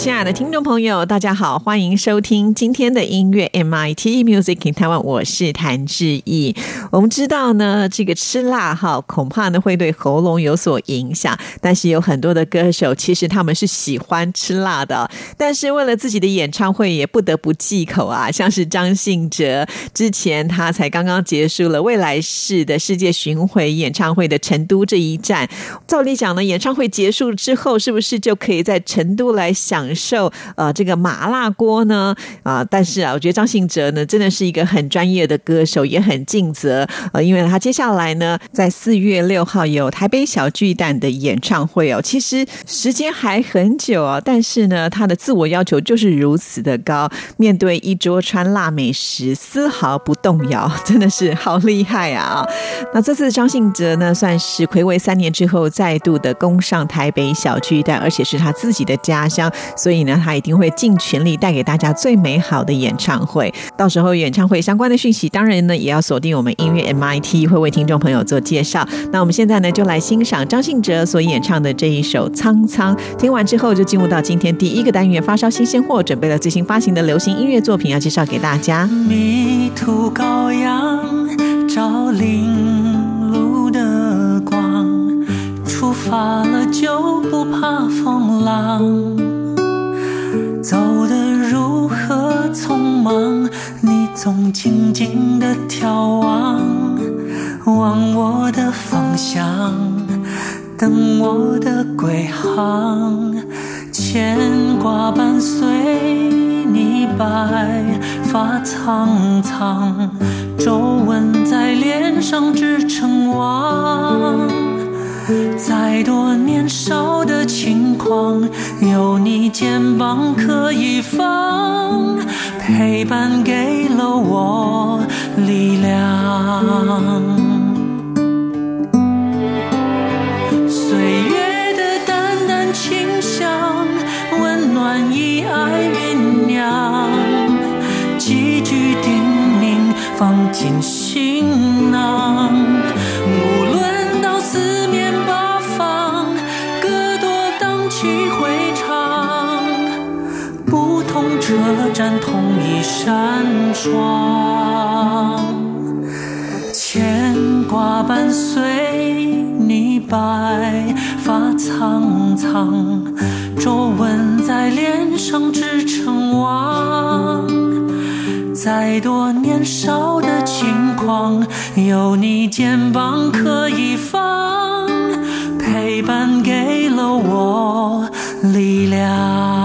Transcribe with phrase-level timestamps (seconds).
[0.00, 6.56] 亲爱的听众朋友，大家好，欢迎收听今天的音乐 MIT Music in Taiwan，我是谭志毅。
[6.90, 11.38] 我们知道呢，这个吃辣哈，恐怕呢会对喉咙有所影响。
[11.60, 18.30] 但是有很多的歌手，其实他们是喜欢吃辣的，但是为了自己的演唱会，也不得不忌口啊。
[18.32, 25.46] 像是张信哲，之前他才刚刚结束了未来式的世界巡回演唱会的成都这一站。
[25.86, 29.89] 照理讲呢，演唱会结束之后，是不是就可以在成都来享？
[29.94, 52.46] 受呃这个麻辣锅呢啊，但是啊，我觉得张信哲呢真的是一个很专业的歌手，也很尽责呃，因为他接下来呢在四月六号有台北小巨蛋的演唱会哦，其实时间还很久哦，但是呢他的自我要求就是如此的高，面对一桌川辣美食丝毫不动摇， 真的是好厉害啊！
[52.94, 59.50] 那这次张信哲呢算是暌违三年之后再度的攻上台北小巨蛋，而且是他自己的家乡。
[59.80, 63.52] 所以呢，他一定会尽全力带给大家最美好的演唱会。
[63.76, 68.86] 到时候演唱会相关的讯息，当然呢也要锁定我们音乐 MIT 会为听众朋友做介绍。
[69.10, 72.94] 那我们现在呢就来欣赏张信哲所演唱的这一首《苍苍》。
[73.16, 78.86] 听完之后就进入到今天第一个单元发烧新鲜货，准备了最新发行的流行音乐作品要介绍给大家。
[78.86, 81.00] 迷途羔羊，
[81.68, 84.86] 照临路的光，
[85.64, 89.19] 出发了就不怕风浪。
[90.62, 90.76] 走
[91.06, 93.48] 得如何匆忙？
[93.80, 96.60] 你总静静地眺望，
[97.64, 99.72] 望我的方向，
[100.76, 103.34] 等我的归航。
[103.90, 104.38] 牵
[104.78, 105.66] 挂伴随
[106.66, 107.82] 你，白
[108.24, 110.10] 发苍苍，
[110.58, 114.69] 皱纹在脸上织成网。
[115.56, 118.42] 再多年少的轻狂，
[118.80, 122.18] 有你肩膀可以放，
[122.58, 125.00] 陪伴给了我
[125.36, 127.20] 力量。
[130.68, 133.86] 岁月的淡淡清香，
[134.40, 137.08] 温暖以爱酝酿，
[138.18, 139.22] 几句叮
[139.60, 142.49] 咛放进行囊。
[152.80, 155.38] 一扇窗，
[156.72, 158.62] 牵挂伴随
[159.58, 160.16] 你，白
[161.18, 163.04] 发苍苍，
[163.58, 167.46] 皱纹在脸上织成网。
[168.54, 174.88] 再多年少的轻狂，有你肩膀可以放，
[175.58, 178.08] 陪伴给了我
[178.42, 179.59] 力量。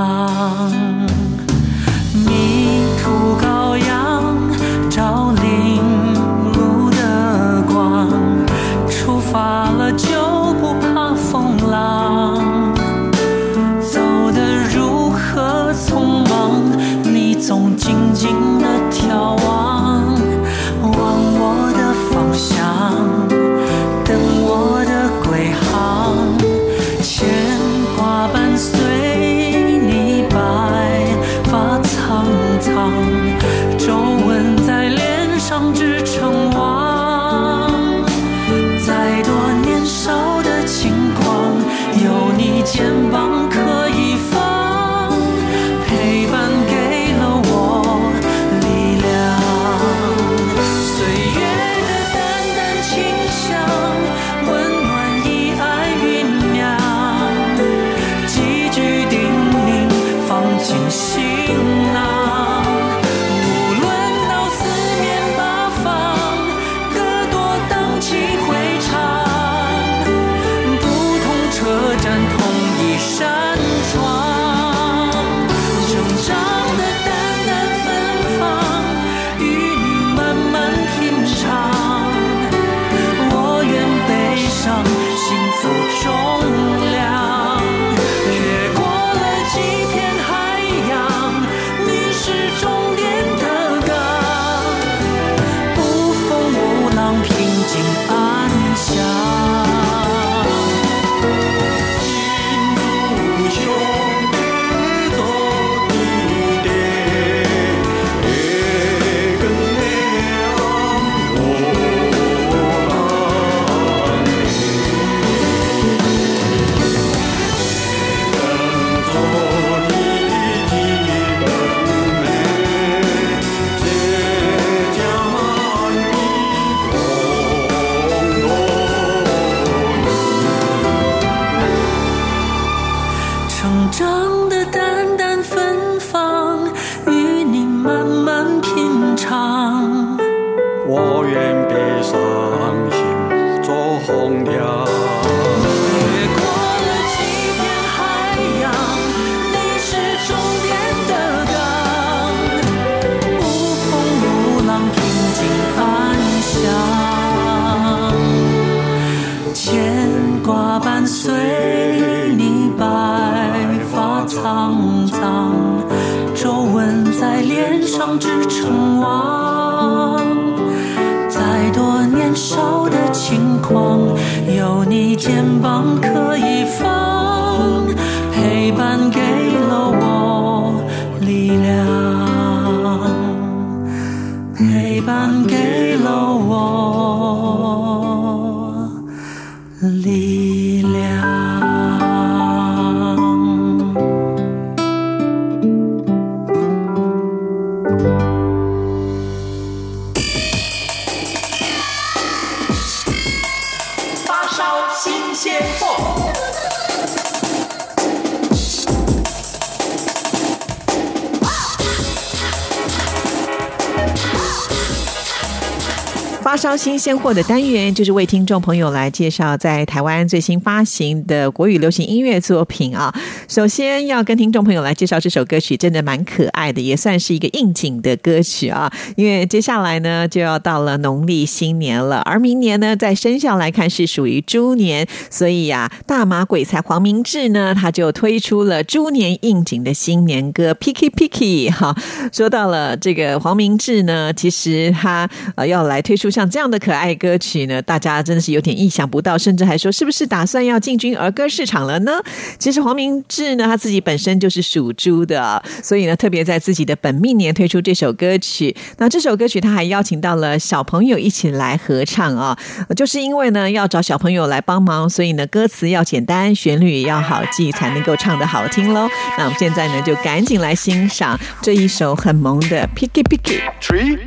[216.77, 223.13] 新鲜货的单元，就是为听众朋友来介绍在台湾最新发行的国语流行音乐作品啊。
[223.47, 228.91] 首先要跟听众朋友来介绍这首歌曲，真的蛮可爱的，也算是一个应景的歌曲啊。
[229.15, 241.95] 因为接下来呢就要到了农历新年了，而明年呢在生肖来看是属于猪年，所以呀、大马鬼才黄明志呢他就推出了猪年应景的新年歌《Picky Picky》哈。
[242.33, 252.11] 说到了这个黄明志呢，其实他呃要来推出像这样的可爱歌曲呢，大家真的是有点意想不到，甚至还说是不是打算要进军儿歌市场了呢？
[252.59, 258.75] 其实黄明志呢，他自己本身就是属猪的，所以呢，特别在自己的本命年推出这首歌曲。
[258.97, 262.57] 那这首歌曲他还邀请到了小朋友一起来合唱啊，
[262.95, 269.07] 就是因为呢要找小朋友来帮忙，所以呢歌词要简单，旋律也要好记，才能够唱得好听喽。
[269.37, 273.59] 那我们现在呢就赶紧来欣赏这一首很萌的《Picky Picky》。
[273.81, 274.17] Three,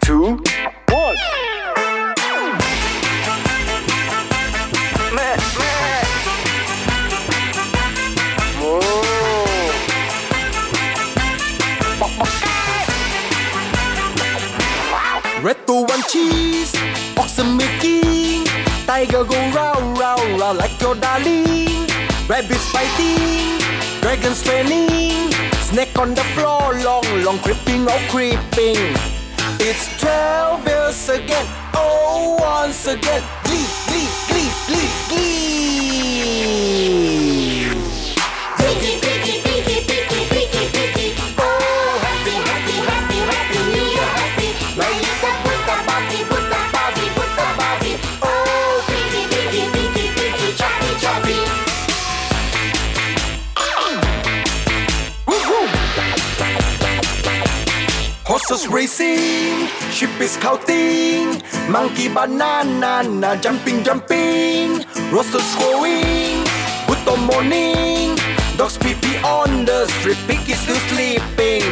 [0.00, 0.38] two,
[19.02, 21.88] Tiger go round, round, round like your darling.
[22.28, 23.58] Rabbits fighting,
[24.00, 25.32] dragons training.
[25.70, 28.94] Snake on the floor, long, long creeping, oh creeping.
[29.58, 33.24] It's 12 years again, oh once again.
[33.42, 37.21] Glee, glee, glee, glee, glee.
[58.44, 66.42] Horses racing, sheep is counting, monkey banana jumping jumping, roosters crowing,
[66.88, 68.18] good morning,
[68.56, 71.62] dogs pee pee on the street, pig is still sleeping.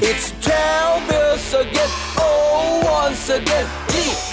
[0.00, 4.29] It's twelve years again, oh once again, glee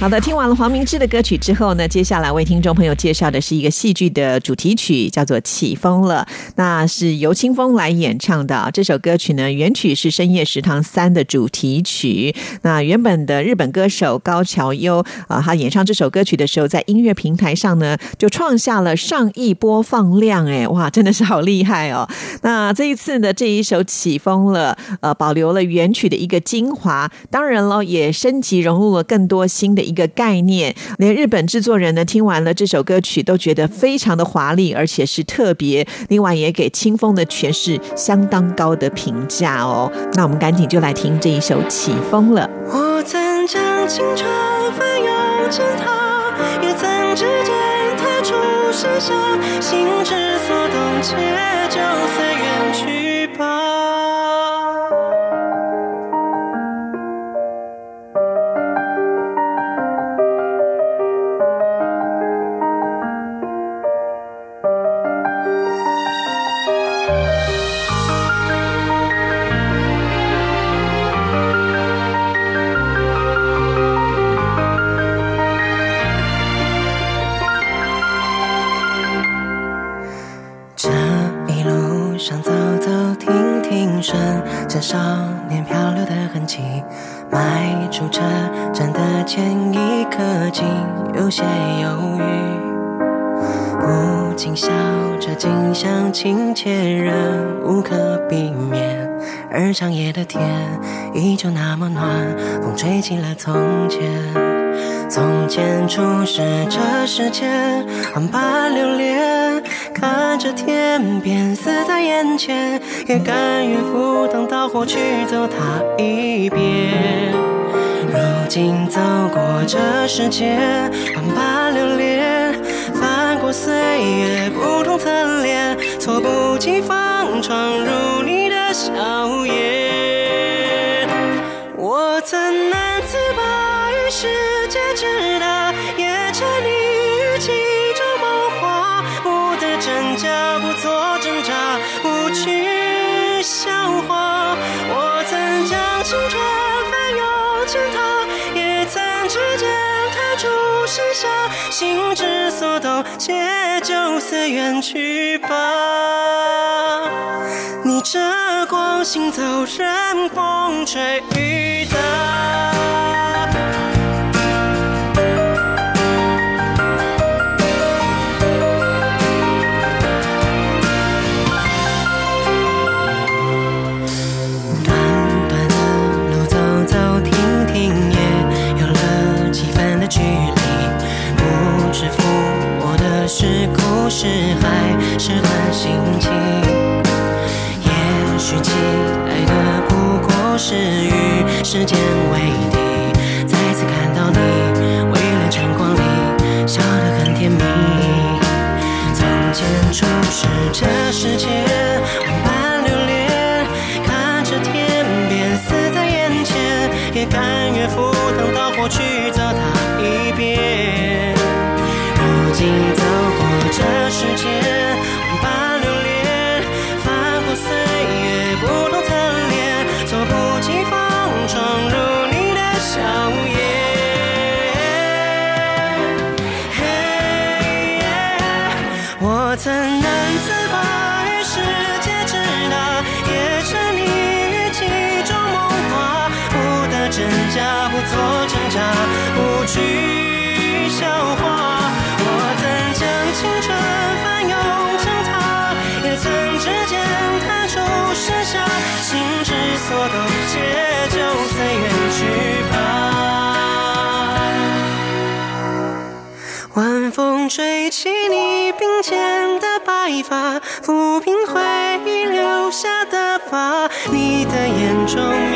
[0.00, 6.26] 好的，听完了黄明志的歌曲之后呢，接下来为听众朋友介绍的是一个戏剧的主题曲，叫做《起风了》，
[6.56, 8.70] 那是由清风来演唱的。
[8.72, 12.34] 这首歌曲呢，原曲是《深夜食堂三》的主题曲。
[12.62, 22.08] 那原本的日本歌手高桥优啊，他演唱这首歌曲的时候，在音乐平台上呢，就创下了上亿播放量，哎，哇，真的是好厉害哦。
[22.40, 35.86] 那这一次呢，这一首《起风了》呃，保留了原曲的一个精华，当然了，也升级融入了更多新的一个概念，连日本制作人呢听完了这首歌曲都觉得非常的华丽，而且是特别。
[36.08, 39.90] 另外也给清风的诠释相当高的评价哦。
[40.14, 42.48] 那我们赶紧就来听这一首《起风了》。
[42.72, 44.24] 我曾将青春
[44.78, 46.32] 翻涌成她，
[46.62, 47.52] 也曾指尖
[47.96, 48.34] 弹出
[48.70, 49.12] 盛夏，
[49.60, 50.14] 心之
[50.46, 51.16] 所动，且
[51.68, 51.80] 就
[52.14, 53.19] 随缘去
[107.10, 109.60] 时间，万般流连，
[109.92, 116.60] 看着天边死在眼前，也甘愿赴汤蹈火去走它一遍。
[118.06, 118.16] 如
[118.48, 119.00] 今走
[119.32, 119.76] 过这
[120.06, 120.56] 世界，
[121.16, 122.54] 万般流连，
[122.94, 125.10] 翻过岁月不同侧
[125.42, 129.69] 脸，猝不及防闯入你的笑颜。
[154.50, 155.48] 远去吧。
[157.84, 158.18] 逆着
[158.68, 159.42] 光行走，
[159.78, 162.79] 任风吹雨打。
[185.30, 186.32] 是段心情。
[187.84, 187.90] 也
[188.36, 188.72] 许期
[189.24, 189.52] 待的
[189.88, 191.12] 不过是与
[191.62, 191.96] 时间
[192.32, 192.40] 为
[192.72, 192.76] 敌。
[193.46, 194.38] 再次看到你，
[195.12, 196.00] 微亮晨光里，
[196.66, 197.62] 笑得很甜蜜。
[199.14, 201.46] 从前初识这世界，
[202.26, 203.64] 万般流连，
[204.04, 211.36] 看着天边死在眼前，也甘愿赴汤蹈火去走它一遍。
[212.16, 212.66] 如今
[239.72, 239.78] 去
[240.88, 241.42] 笑话。
[242.18, 242.26] 我
[242.58, 242.62] 曾
[242.98, 243.00] 将
[243.38, 243.70] 青春
[244.22, 244.52] 翻涌
[244.98, 245.30] 成她，
[246.02, 246.26] 也曾
[246.58, 246.92] 指尖
[247.46, 247.78] 弹出
[248.12, 248.52] 盛夏，
[249.00, 249.08] 心
[249.44, 249.48] 之
[249.86, 250.14] 所动，
[250.48, 250.52] 且
[251.10, 251.16] 就
[251.54, 252.18] 随缘去
[252.72, 252.74] 吧。
[256.74, 261.60] 晚风吹起你鬓间的白发，抚平回
[262.06, 263.88] 忆留下的疤。
[264.10, 265.49] 你的眼中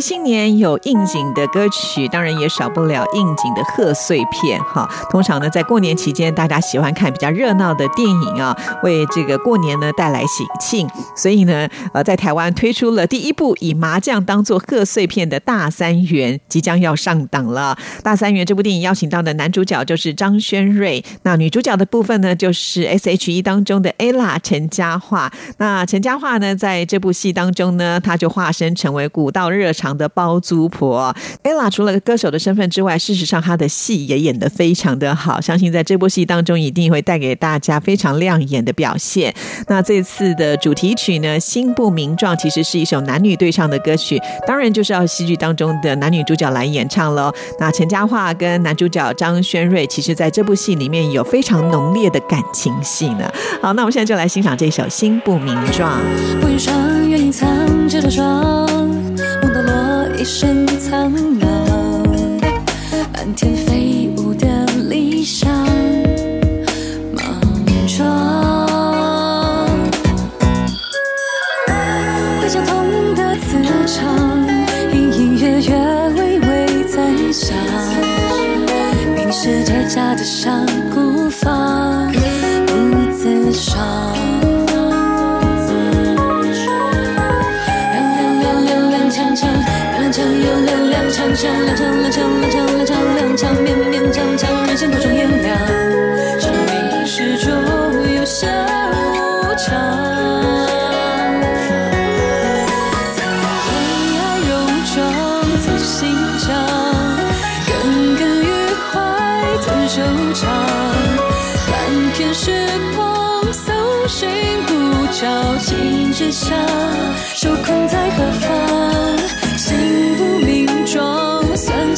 [0.00, 4.88] 新年有应景的歌曲，当然也少不了应景的贺岁片哈。
[5.10, 10.88] 通常呢，在过年期间，大家喜欢看比较热闹的电影啊，为这个过年呢带来喜庆。
[11.16, 17.76] 所以呢，呃，在台湾推出了第一部以麻将当做贺岁片的《大三元》，即将要上档了。
[18.02, 25.30] 《大三元》这部电影邀请到的男主角就是张轩瑞，那女主角的部分呢，就是 S.H.E 当中的 ella 陈嘉桦。
[25.58, 31.12] 那陈嘉桦呢，在这部戏当中呢，她就化身成为古道热肠的包租婆。
[31.42, 39.34] ella 除了歌手的身份之外，事实上她的戏也演得非常的好，相信在这部戏当中一定会带给大家非常亮眼的表现。
[39.66, 47.32] 那这次的主题曲呢，《心不名状》其实是一首男女对唱的歌曲，当然就是要戏剧当中的男女主角来演唱喽。
[47.58, 53.28] 那陈嘉桦跟男主角张轩瑞，其实在这部戏里面有非常浓烈的感情戏呢。
[53.60, 56.00] 好，那我们现在就来欣赏这首《心不名状》。
[56.40, 58.66] 不愿上，愿隐藏着的妆，
[60.24, 61.43] 深藏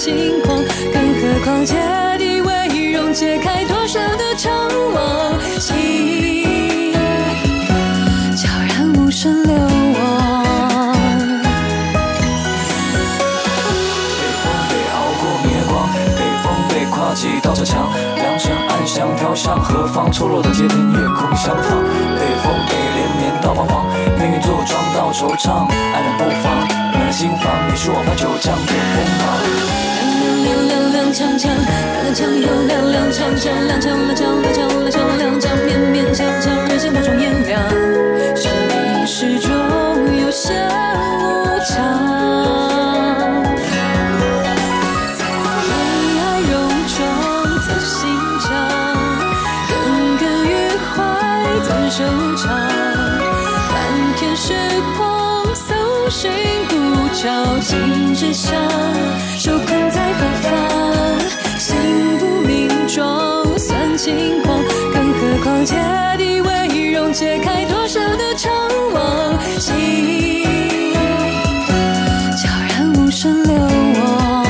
[0.06, 1.74] 算轻狂，更何况姐
[2.16, 4.48] 弟为荣，解开多少的怅
[4.94, 6.92] 惘，心
[8.36, 9.66] 悄然无声流亡。
[14.16, 20.12] 北风被熬过灭光，北风被跨几道着墙，两城暗香飘向何方？
[20.12, 21.82] 错落的街灯夜空相仿，
[22.14, 23.86] 北风被连绵到彷徨，
[24.20, 26.85] 命运作庄到惆怅，爱人不放，
[27.16, 29.40] 心房，你是我怕九江的锋芒。
[30.44, 31.48] 踉踉踉跄跄，
[32.04, 36.52] 踉跄又踉踉跄跄，踉跄踉跄踉跄踉跄踉跄，勉勉强强，
[58.36, 58.52] 情之香，
[59.38, 60.50] 受困在何方？
[61.58, 61.74] 心
[62.18, 65.74] 不明装，算轻狂，更何况姐
[66.18, 68.50] 弟为荣，解开多少的怅
[68.92, 70.44] 惘，心
[72.36, 74.44] 悄然无声流亡。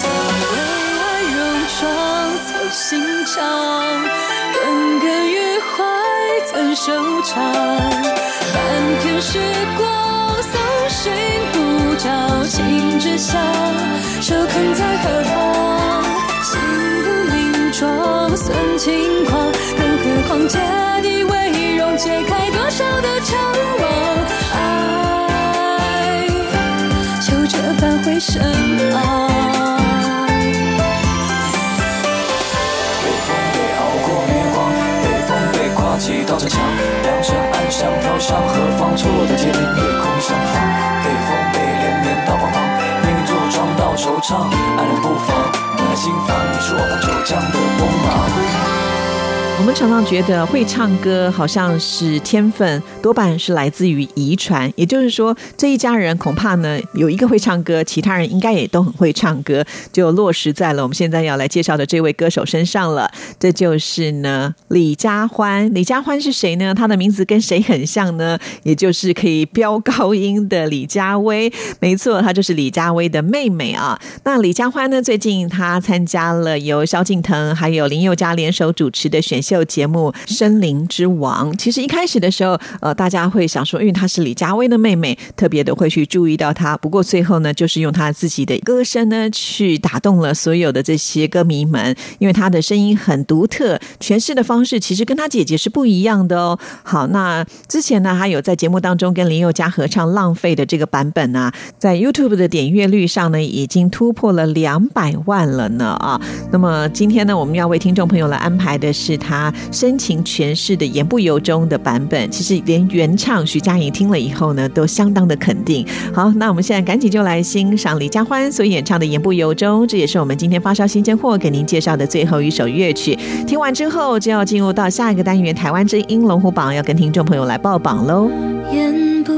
[0.00, 0.02] 曾
[0.50, 0.56] 为
[0.96, 1.04] 爱
[1.34, 1.36] 戎
[1.78, 1.80] 装
[2.46, 3.38] 走心肠，
[4.54, 5.36] 耿耿于
[5.68, 5.84] 怀
[6.50, 6.90] 怎收
[7.22, 7.36] 场？
[8.52, 8.56] 翻
[9.02, 9.38] 遍时
[9.76, 9.84] 光，
[12.00, 12.10] 不着
[12.46, 13.38] 情之香，
[14.22, 16.02] 受困在何方？
[16.42, 16.58] 心
[17.04, 20.58] 不名状，算轻狂，更何况姐
[21.02, 23.36] 弟为荣，解开多少的怅
[23.80, 23.84] 惘？
[24.54, 26.26] 爱，
[27.20, 28.40] 求这返回身
[28.92, 29.28] 旁。
[33.02, 36.62] 北风被熬过灭光，北风被跨几道着墙，
[37.02, 38.96] 两城暗香飘向何方？
[38.96, 40.56] 错落的街边夜空相仿，
[44.00, 45.36] 惆怅，爱人不妨，
[45.76, 48.69] 暖了心房，你是我们九江的光芒。
[49.60, 54.72] 我们常常觉得会唱歌好像是天分，多半是来自于遗传。
[54.74, 63.10] 也就是说，这一家人恐怕呢有一个会唱歌，其他人应该也都很会唱歌，就落实在了我们现在要来介绍的这位歌手身上了。
[63.38, 65.72] 这就是呢李佳欢。
[65.74, 66.74] 李佳欢是谁呢？
[66.74, 68.38] 他的名字跟谁很像呢？
[68.62, 71.52] 也就是可以飙高音的李佳薇。
[71.80, 74.00] 没错，她就是李佳薇的妹妹啊。
[74.24, 81.52] 那李佳欢呢，最近她参加了由萧敬腾还有林宥嘉联手主持的选秀秀节目《森林之王》。
[81.56, 86.76] 其实一开始的时候，呃，大家会想说，因为她是李佳薇的妹妹，特别的会去注意到她。
[86.76, 96.56] 不过最后呢，就是用她自己的歌声呢，去打动了所有的这些歌迷们，因为她的声音很独特，诠释的方式其实跟她姐姐是不一样的哦。
[96.84, 106.20] 好，那之前呢，还有在节目当中跟林宥嘉合唱《浪费》的这个版本啊，在 YouTube 的点阅率上呢，已经突破了两百万了呢啊。
[106.52, 109.39] 那么今天呢，我们要为听众朋友来安排的是他
[109.70, 112.28] 深情诠释的《言不由衷》的版本。
[112.30, 115.86] 其实连原唱徐佳莹听了以后呢，都相当的肯定。
[116.12, 123.16] 好，那我们现在赶紧就来欣赏李佳欢所演唱的《言不由衷》，这也是我们今天发烧新鲜货给您介绍的最后一首乐曲。
[123.46, 128.30] 听完之后，就要进入到下一个单元——台湾之音龙虎榜，要跟听众朋友来报榜喽。
[128.72, 129.32] 言不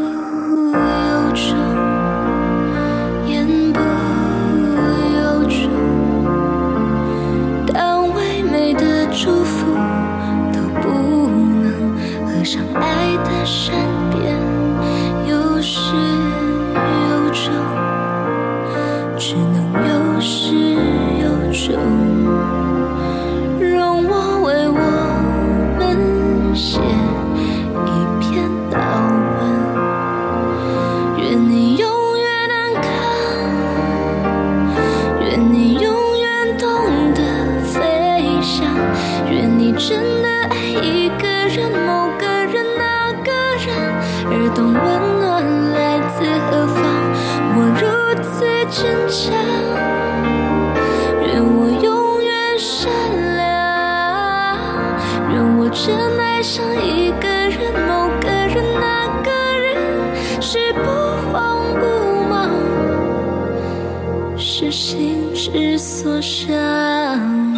[64.73, 67.52] 心之所向。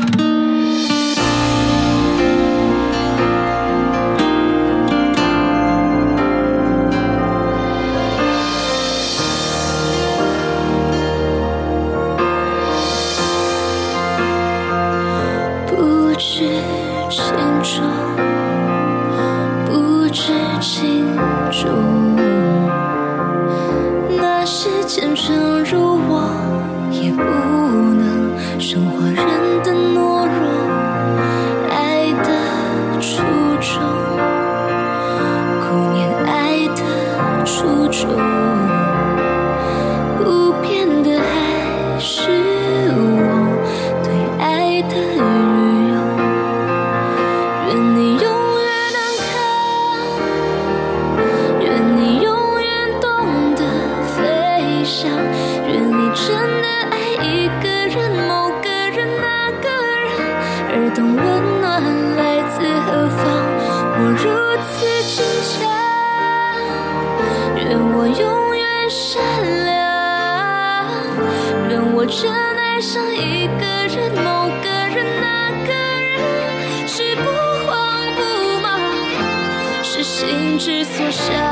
[80.96, 81.43] 所向。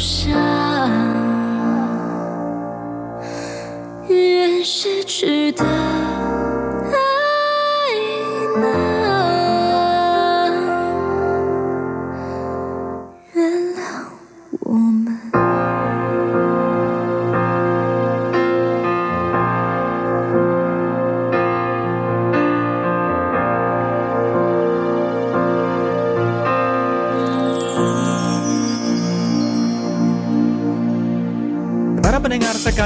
[0.00, 0.32] 伤，
[4.08, 5.79] 愿失去的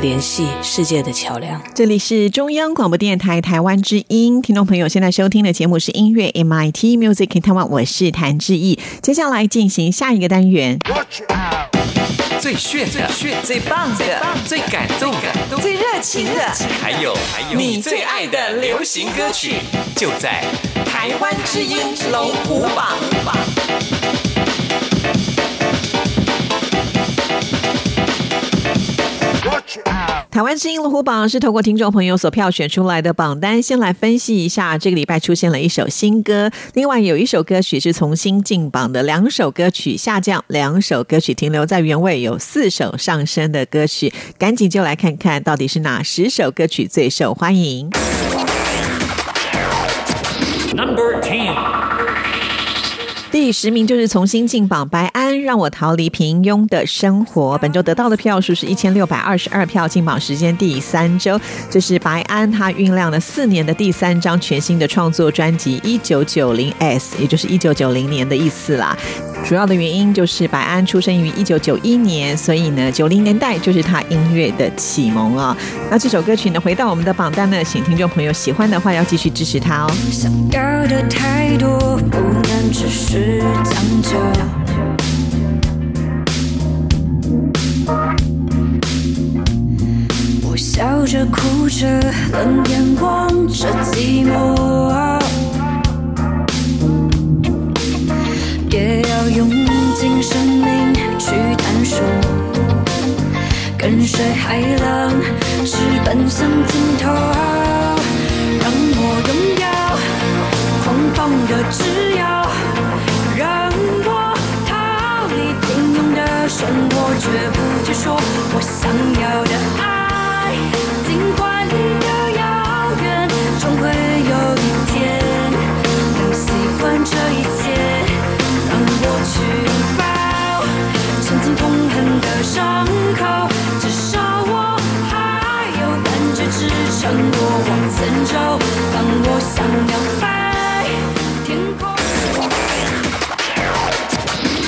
[0.00, 1.60] 联系世界的桥梁。
[1.74, 8.78] 这里是中央广播电台台湾之音，听众朋友现在收听的节目是音乐 MIT Music in Taiwan，我是谭志毅。
[9.02, 10.78] 接下来进行下一个单元，
[12.40, 14.04] 最炫的、炫最棒的、
[14.46, 16.40] 最感动的、最热情的，
[16.80, 19.56] 还有还有你最爱的流行歌曲，
[19.94, 20.42] 就在
[20.86, 21.76] 台湾之音
[22.10, 22.96] 龙虎榜。
[30.30, 34.78] 台湾之音龙虎榜是透过听众朋友所票选出来的榜单，先来分析一下。
[34.78, 44.12] 这个礼拜出现了一首新歌，另外有一首歌曲是重新进榜的，两首歌曲下降，两首歌曲停留在原位，有四首上升的歌曲。
[44.38, 47.90] 赶紧就来看看到底是哪十首歌曲最受欢迎。
[50.72, 51.89] Number Ten。
[53.40, 57.56] 第十名就是重新进榜，白安让我逃离平庸的生活。
[57.56, 61.40] 本周得到的票数是一千六百二十二票，进榜时间第三周。
[61.70, 68.94] 这是白安他酝酿了四年的第三张全新的创作专辑《一九九零 S》，也就是一九九零年的意思啦。
[69.44, 75.56] 主要的原因就是白安出生于一九九一年，所以呢，九零年代就是他音乐的启蒙啊。
[75.90, 79.90] 那这首歌曲呢，回到我们的榜单呢，请听众朋友喜欢的话要继续支持他哦。
[80.12, 84.10] 想要的太多，不能只是将就。
[90.48, 91.86] 我笑着哭着，
[92.32, 95.18] 冷眼望着寂寞，
[99.36, 99.48] 用
[99.94, 102.02] 尽生命去探索，
[103.78, 105.10] 跟随海浪，
[105.64, 107.08] 是奔向尽头。
[108.60, 108.64] 让
[108.96, 109.64] 我拥有
[110.82, 111.78] 狂放的自
[112.18, 112.22] 由，
[113.38, 113.46] 让
[114.04, 114.08] 我
[114.66, 114.70] 逃
[115.28, 116.58] 离平庸的生
[116.90, 118.90] 活，绝不接受我想
[119.22, 119.80] 要的爱。
[121.06, 122.40] 尽管有遥
[123.00, 123.04] 远，
[123.60, 123.82] 终会
[124.28, 124.32] 有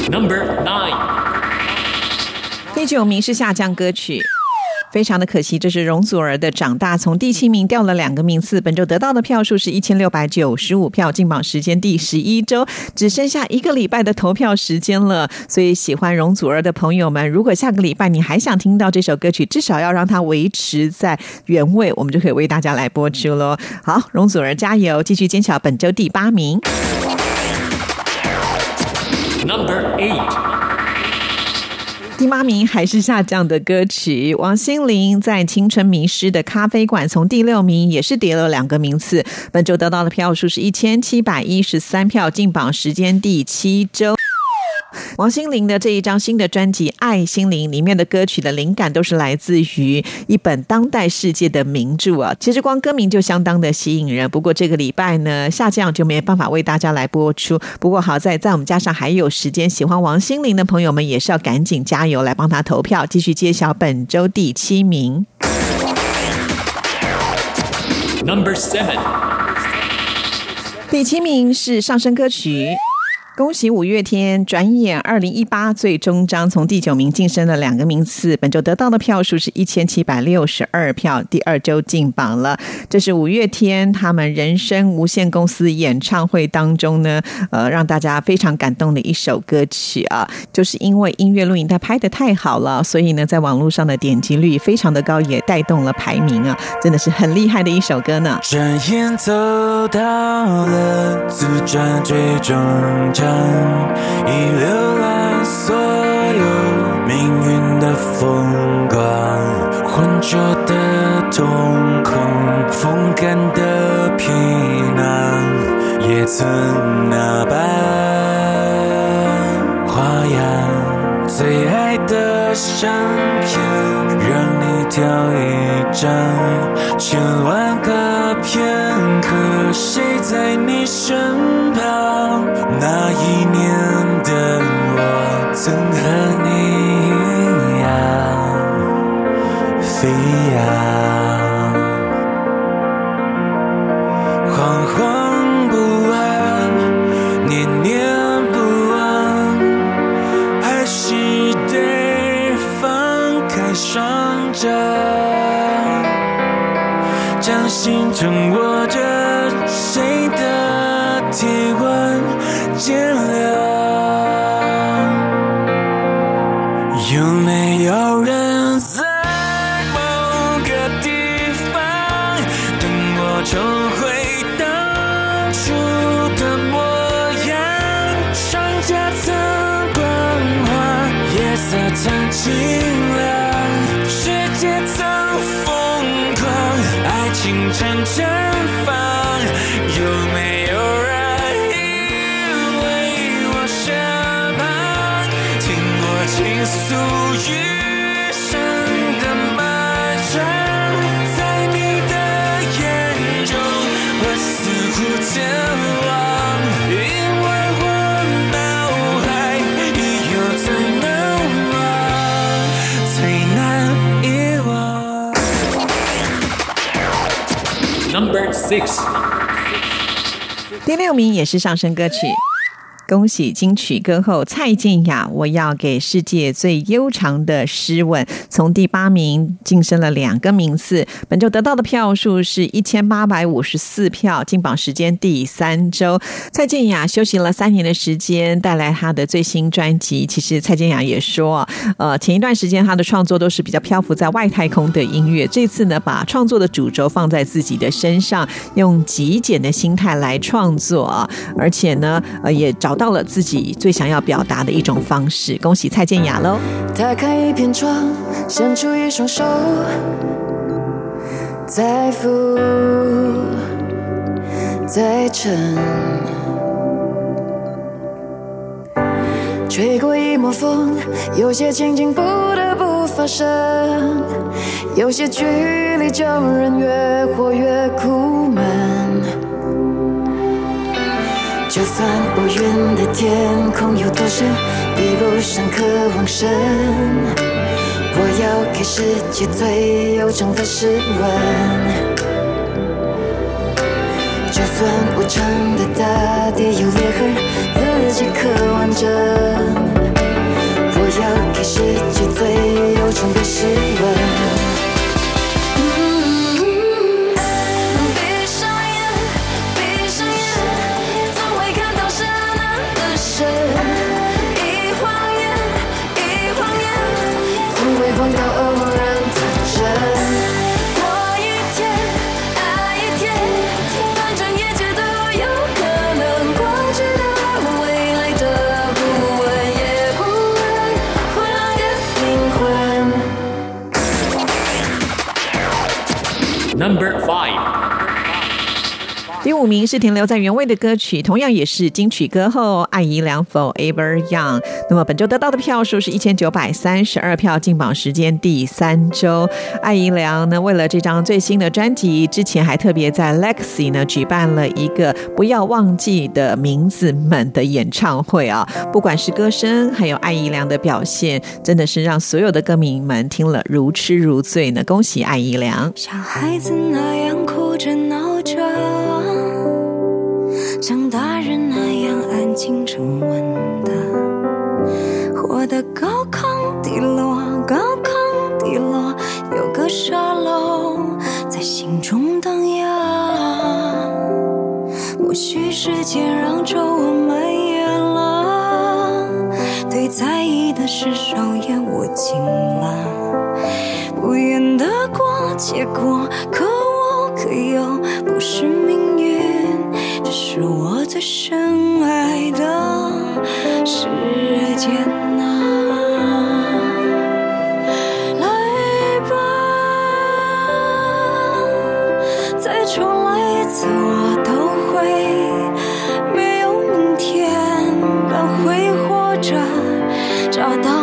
[0.08, 0.96] Number Nine。
[2.74, 4.22] 第九名是下降歌曲。
[4.92, 8.60] 非常的可惜，这是容祖儿的《长大》，从第七名掉了两个名次。
[8.60, 15.30] 本周得到的票数是一千六百九十五票，进榜时间第十一周，只剩下一个礼拜的投票时间了。
[15.48, 23.56] 所以喜欢容祖儿的朋友们，如果下个礼拜你还想听到这首歌曲，至少要让它维持在原位，我们就可以为大家来播出喽。
[23.82, 26.60] 好，容祖儿加油，继续坚强，本周第八名。
[29.46, 30.61] Number Eight。
[32.22, 39.24] 第八名还是下降的歌曲，王心凌在《青春迷失的咖啡馆》从第六名也是跌了两个名次。
[39.50, 44.14] 本周得到的票数是一千七百一十三票，进榜时间第七周。
[45.18, 54.28] 王心凌的这一张新的专辑《爱心灵》里面的歌曲的灵感都是来自于一本当代世界的名著啊，其实光歌名就相当的吸引人。
[54.30, 57.58] 不过这个礼拜呢下降就没办法为大家来播出。
[57.80, 65.26] 不过好在在我们加上还有时间，喜欢王心凌的朋友们也是要赶紧加油来帮她投票，继续揭晓本周第七名。
[68.24, 68.98] Number Seven。
[70.90, 72.68] 第七名是上升歌曲。
[73.34, 74.44] 恭喜五月天！
[74.44, 82.58] 转眼二零一八最终章从第九名晋升了两个名次，本周得到的票数是一千七百六十二票，第二周进榜了。
[82.90, 98.38] 这是五月天他们人生无限公司演唱会当中呢，呃，让大家非常感动的一首歌曲啊，就是因为音乐录影带拍的太好了，所以呢，在网络上的点击率非常的高，也带动了排名啊，真的是很厉害的一首歌呢。
[98.42, 99.32] 转眼走
[99.88, 102.54] 到了自传最终
[103.22, 103.24] 章，
[104.26, 104.30] 已
[104.60, 104.64] 浏
[104.98, 106.44] 览所有
[107.06, 107.12] 命
[107.46, 108.18] 运的风
[108.90, 108.98] 光，
[109.86, 110.30] 浑浊
[110.66, 110.72] 的
[111.30, 111.46] 瞳
[112.02, 112.10] 孔，
[112.68, 113.60] 风干的
[114.18, 114.32] 皮
[114.96, 115.02] 囊，
[116.08, 116.44] 也曾
[117.10, 117.54] 那般
[119.86, 119.92] 花
[120.26, 120.42] 样。
[121.28, 122.14] 最爱的
[122.54, 122.92] 相
[123.40, 123.58] 片，
[124.28, 125.00] 让你挑
[125.32, 125.36] 一
[125.92, 126.10] 张，
[126.98, 128.62] 千万个片
[129.22, 131.16] 刻，谁在你身
[131.72, 132.44] 旁？
[132.78, 133.62] 那一年
[134.24, 134.30] 的
[134.94, 134.98] 我，
[135.54, 136.00] 曾和
[136.44, 136.48] 你
[137.08, 137.10] 一
[137.80, 137.84] 样
[139.80, 140.08] 飞
[140.54, 140.60] 扬，
[162.92, 163.21] you
[220.84, 222.14] 第六名也是上升歌曲。
[223.12, 225.28] 恭喜金曲歌后蔡健雅！
[225.30, 231.06] 我要给世界最悠长的诗吻，从第八名晋升了两个名次。
[231.28, 236.18] 本周得到的票数是一千八百五十四票，进榜时间第三周。
[236.52, 240.24] 蔡健雅休息了三年的时间，带来她的最新专辑。
[240.24, 255.58] 其实蔡健雅也说，呃，前一段时间她的创作都是比较漂浮在外太空的音乐，这次呢，把创作的主轴放在自己的身上，用极简的心态来创作，而且呢，呃，也找到到了自己最想要表达的一种方式。
[255.60, 256.56] 恭喜蔡健雅喽！
[256.96, 257.92] 打开一片窗，
[258.48, 259.42] 伸出一双手，
[261.66, 262.28] 再浮
[264.86, 265.76] 再沉，
[269.68, 270.96] 吹过一抹风，
[271.34, 273.44] 有些情景不得不发生，
[274.94, 275.44] 有些距
[275.98, 278.91] 离叫人越活越苦闷。
[281.72, 282.06] 就算
[282.36, 284.46] 乌云的天空有多深，
[284.94, 285.82] 比不上渴
[286.14, 286.50] 望深。
[288.14, 291.24] 我要给世界最悠长的诗吻。
[294.52, 294.84] 就算
[295.16, 295.42] 无常
[295.78, 297.20] 的大地有裂痕，
[297.74, 299.08] 自己刻完整。
[300.92, 301.80] 我要给世
[302.12, 302.52] 界最
[303.00, 303.64] 悠长的诗
[304.02, 304.61] 吻。
[336.82, 337.71] Number 5
[339.44, 344.62] 第五名是停留在原位的歌曲，同样也是金曲歌后艾怡良 Forever Young。
[344.88, 349.48] 那么本周得到的票数是一千九百三十二票，进榜时间第三周。
[349.82, 358.64] 艾怡良呢，为了这张最新的专辑，之前还特别在 Lexi 呢举办了一个“不要忘记的名字们”的演唱会啊。
[358.92, 364.84] 不管是歌声，还有艾怡良的表现，真的是让所有的歌迷们听了如痴如醉呢。
[364.84, 365.92] 恭喜艾怡良！
[365.96, 368.31] 像孩子那样哭着闹，
[370.82, 373.30] 像大人那样安静沉稳
[373.84, 373.92] 的，
[375.32, 379.14] 活得高亢低落，高亢低落，
[379.56, 380.98] 有个沙漏
[381.48, 382.90] 在心中荡漾。
[385.24, 389.24] 或许时间让皱纹蔓延了，
[389.88, 391.36] 对在意的事手
[391.68, 392.92] 也握紧了。
[394.20, 399.11] 不愿得过且过，可我可又不是命，
[400.34, 402.64] 是我最深爱的
[403.84, 404.06] 时
[404.78, 404.90] 间
[405.38, 405.44] 啊！
[408.40, 408.46] 来
[409.28, 409.34] 吧，
[412.58, 414.50] 再重来一次，我都
[414.90, 415.04] 会
[416.34, 417.52] 没有明天，
[418.30, 418.32] 但
[418.64, 419.52] 会活着
[420.50, 421.01] 找到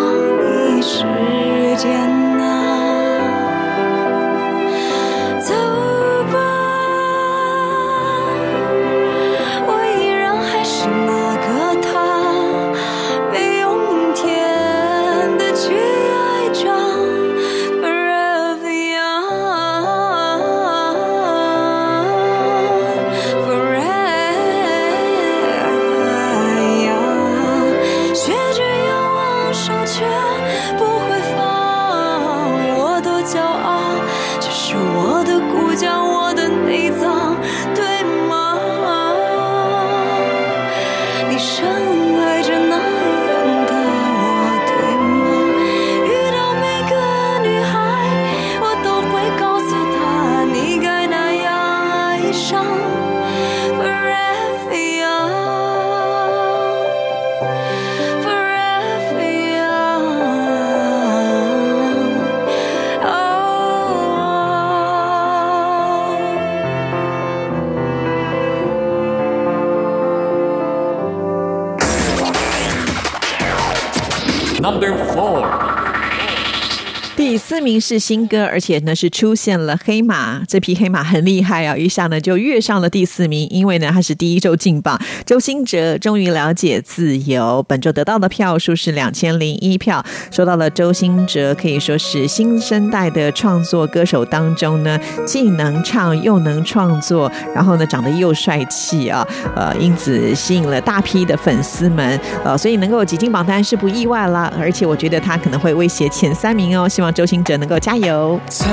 [77.78, 84.98] 是新歌，而且呢是出现了黑马，这匹黑马很厉害啊，一下呢就跃上了第四名，因为呢他是第一周进榜。
[85.26, 90.02] 周兴哲终于了解自由，本周得到的票数是两千零一票。
[90.32, 94.98] 说到了周兴哲，可以说是新生代的创作歌手当中呢，
[95.28, 104.54] 既能唱又能创作，然后呢长得又帅气啊，呃，因此吸引了大批的粉丝们，呃，所以能够挤进榜单是不意外啦。
[104.58, 108.40] 而且我觉得他可能会威胁前三名哦，希望周兴哲能够加油。
[108.48, 108.68] 灿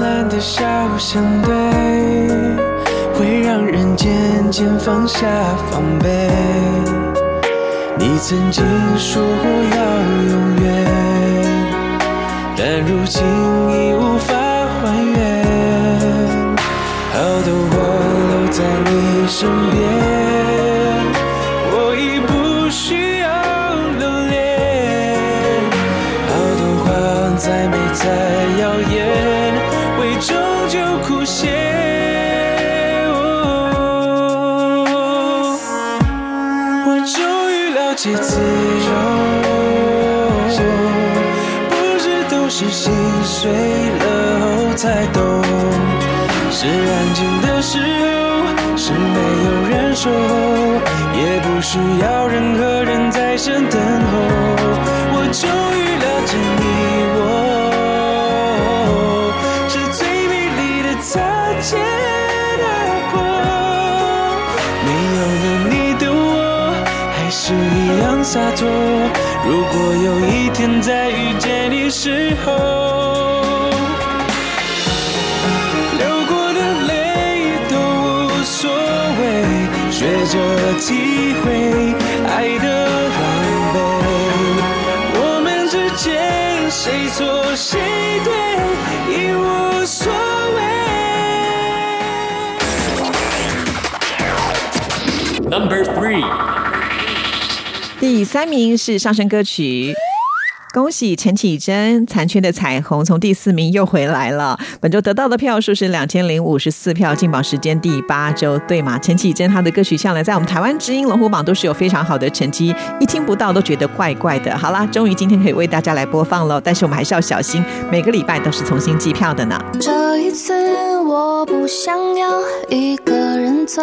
[0.00, 0.62] 烂的笑
[0.98, 1.54] 相对，
[3.14, 4.10] 会让人渐
[4.50, 5.26] 渐放下
[5.70, 6.28] 防备。
[7.98, 8.64] 你曾经
[8.98, 9.82] 说过要
[10.30, 10.66] 永远，
[12.56, 14.80] 但如今已无法还
[15.14, 15.16] 原。
[17.12, 17.76] 好的我
[18.28, 18.58] 留在
[18.90, 18.90] 你
[19.28, 19.38] 身
[19.70, 19.78] 边，
[43.42, 43.50] 心碎
[43.98, 44.06] 了
[44.40, 45.20] 后才懂。
[46.52, 48.06] 是安静的时候，
[48.76, 50.14] 是没有人守候，
[51.18, 54.12] 也不需要任何人在身等候。
[55.14, 56.62] 我终于了解你
[57.18, 57.20] 我，
[59.68, 61.10] 是最美丽的擦
[61.62, 61.70] 肩
[62.62, 62.70] 而
[63.10, 63.14] 过。
[64.86, 64.88] 没
[65.18, 66.22] 有了你的我，
[67.16, 68.60] 还是一样洒脱。
[69.44, 69.74] 如果
[70.04, 73.01] 有一天再遇见你时候。
[80.32, 80.38] 着
[80.78, 81.92] 体会
[82.26, 82.64] 爱的
[83.10, 83.20] 狼
[83.74, 83.76] 狈。
[85.20, 87.78] 我们之间谁错谁
[88.24, 88.32] 对
[89.12, 90.10] 已无所
[90.56, 90.58] 谓。
[95.50, 96.24] Number three.
[98.00, 99.94] 第三名是上升歌曲。
[100.72, 104.58] 恭喜陈绮贞，《残缺的彩虹》从第四名又回来了。
[104.80, 108.98] 本周得到的票数是两千零五十四票，进榜时间第八周，对嘛？
[108.98, 114.56] 陈绮贞她的歌曲向来在我们台湾知音龙虎榜都是有非常好的成绩，一听不到都觉得怪怪的。
[114.56, 119.62] 好啦，终于今天可以为大家来播放了，但是我们还是要小心，每个礼拜都是重新计票的呢。
[119.78, 123.82] 这一次我不想要一个人走，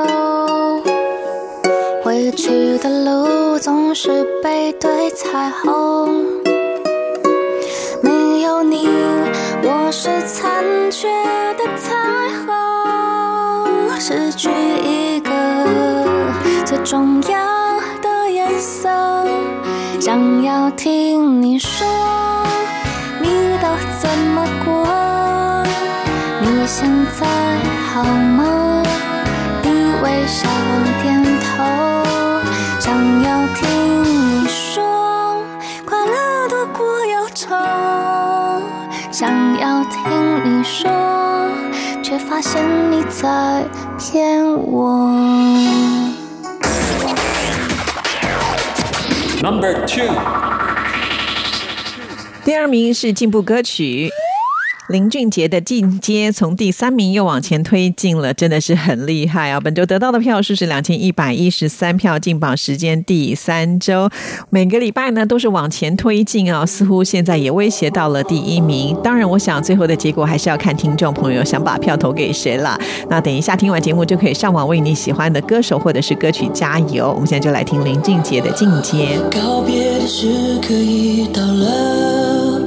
[2.04, 6.39] 回去的路总是背对彩虹。
[9.62, 11.08] 我是残缺
[11.58, 11.94] 的彩
[12.46, 15.32] 虹，失去一个
[16.66, 18.90] 最重要的颜色。
[20.00, 21.88] 想要听你说，
[23.22, 23.68] 你都
[24.00, 24.88] 怎么过？
[26.42, 26.90] 你现
[27.20, 27.28] 在
[27.92, 28.84] 好吗？
[29.62, 29.70] 你
[30.02, 30.48] 微笑
[31.04, 31.64] 点头，
[40.70, 41.50] 说，
[42.04, 42.62] 却发现
[42.92, 43.68] 你在
[43.98, 45.10] 骗我。
[49.42, 50.14] Number two.
[52.46, 54.12] 第二名是进步歌曲。
[54.90, 59.60] 林俊杰的进阶从第三名又往前推进了，真的是很厉害啊！
[59.60, 64.10] 本周得到的票数是两千一百一十三票，进榜时间第三周，
[64.50, 68.98] 每个礼拜呢都是往前推进啊，似乎现在也威胁到了第一名。
[69.04, 72.76] 当然，我想最后的结果还是要看听众朋友想把票投给谁了。
[73.12, 77.14] 那等一下听完节目就可以上网为你喜欢的歌手或者是歌曲加油。
[77.14, 79.20] 我们现在就来听林俊杰的进阶。
[79.30, 82.62] 告别的时刻已到了，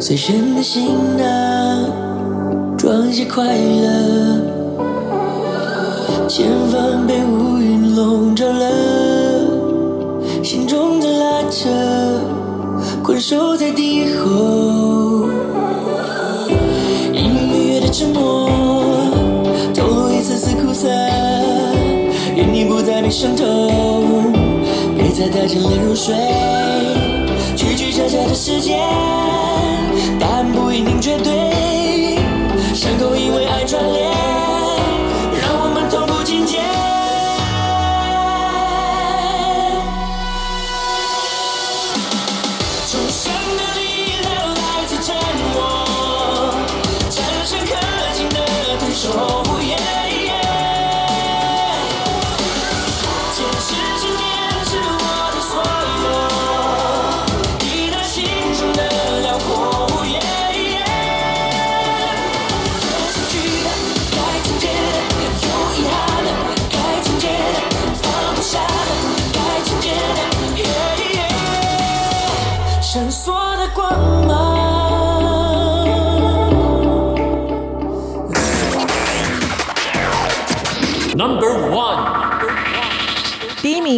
[0.00, 0.82] 随身的行
[1.16, 1.43] 囊
[2.84, 4.42] 装些快乐，
[6.28, 8.68] 前方被乌云笼罩了，
[10.42, 11.70] 心中的拉扯，
[13.02, 15.26] 困守在地后，
[17.14, 18.50] 隐隐约约的沉默，
[19.74, 20.86] 透露一丝丝苦涩，
[22.36, 23.44] 愿你不再被伤透，
[24.94, 26.14] 别再带着泪入睡。
[27.56, 28.78] 曲曲折折的时间，
[30.20, 31.73] 答案不一定绝对。
[32.84, 34.03] 伤口因为爱转，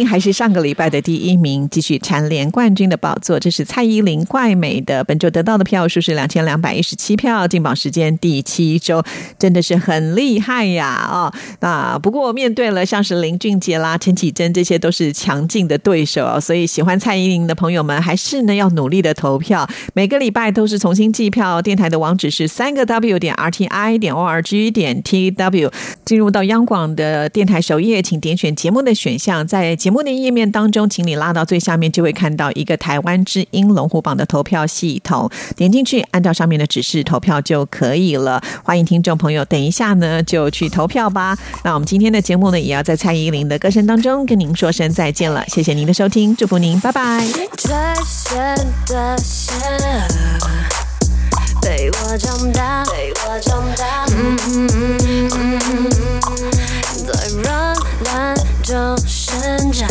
[0.07, 3.39] 还是上个礼拜的第一名，继续蝉联冠军的宝座。
[3.39, 9.03] 这是蔡依林怪美的，本周得到的票数是两千两百一十七票，进榜时间第七周，
[9.37, 11.07] 真的是很厉害呀！
[11.11, 19.67] 哦，那不过面对了像是林俊杰啦、陈绮贞，这些都是强劲的对手，所以喜欢蔡依林的朋友们，还是呢要努力的投票。
[19.93, 25.71] 每个礼拜都是重新计票，电台的网址是三个 W 点 RTI 点 ORG 点 TW。
[26.05, 38.41] 进入到央广的电台首页，请点选节目的选项，在节目的页面当中，请你拉到最下面，就会看到一个台湾之音龙虎榜的投票系统，点进去，按照上面的指示投票就可以了。
[38.63, 41.37] 欢迎听众朋友，等一下呢就去投票吧。
[41.63, 47.25] 那我们今天的节目呢，也要在蔡依林的歌声当中跟您说声再见了，谢谢您的收听，祝福您，拜拜。
[47.57, 47.73] 最
[48.05, 48.55] 深
[48.87, 49.57] 的线
[51.61, 54.05] 被我长大，被我长大。
[54.09, 55.89] 嗯嗯嗯嗯
[56.29, 56.51] 嗯，
[57.05, 57.11] 在
[57.43, 57.75] 软
[58.05, 58.36] 烂
[58.67, 58.75] 中
[59.07, 59.87] 生长，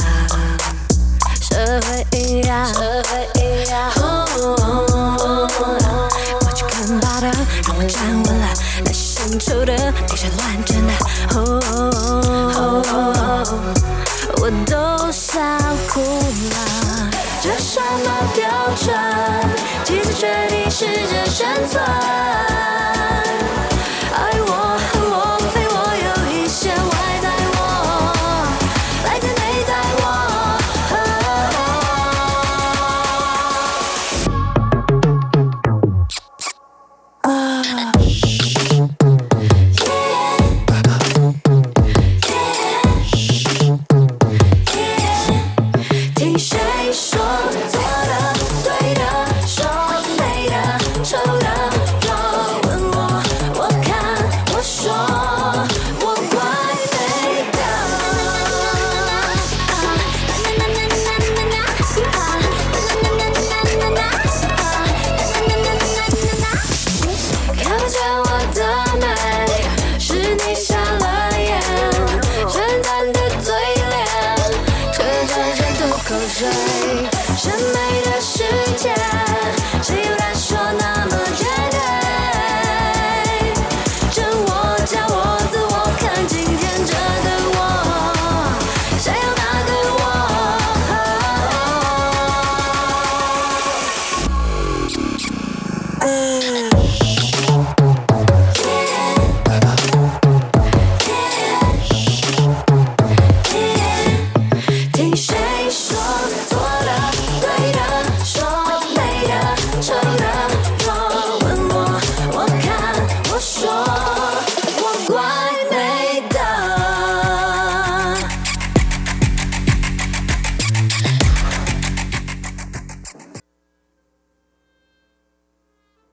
[1.40, 3.90] 社会营养，社会营养。
[6.42, 7.26] 我去看报道，
[7.66, 8.46] 让我站稳了，
[8.84, 9.72] 那些深处的
[10.06, 10.92] 那些乱真的，
[14.42, 15.40] 我都笑
[15.88, 16.02] 哭
[16.50, 16.56] 了。
[17.40, 18.44] 这什么标
[18.76, 18.94] 准？
[19.84, 21.82] 几次决定试着生存？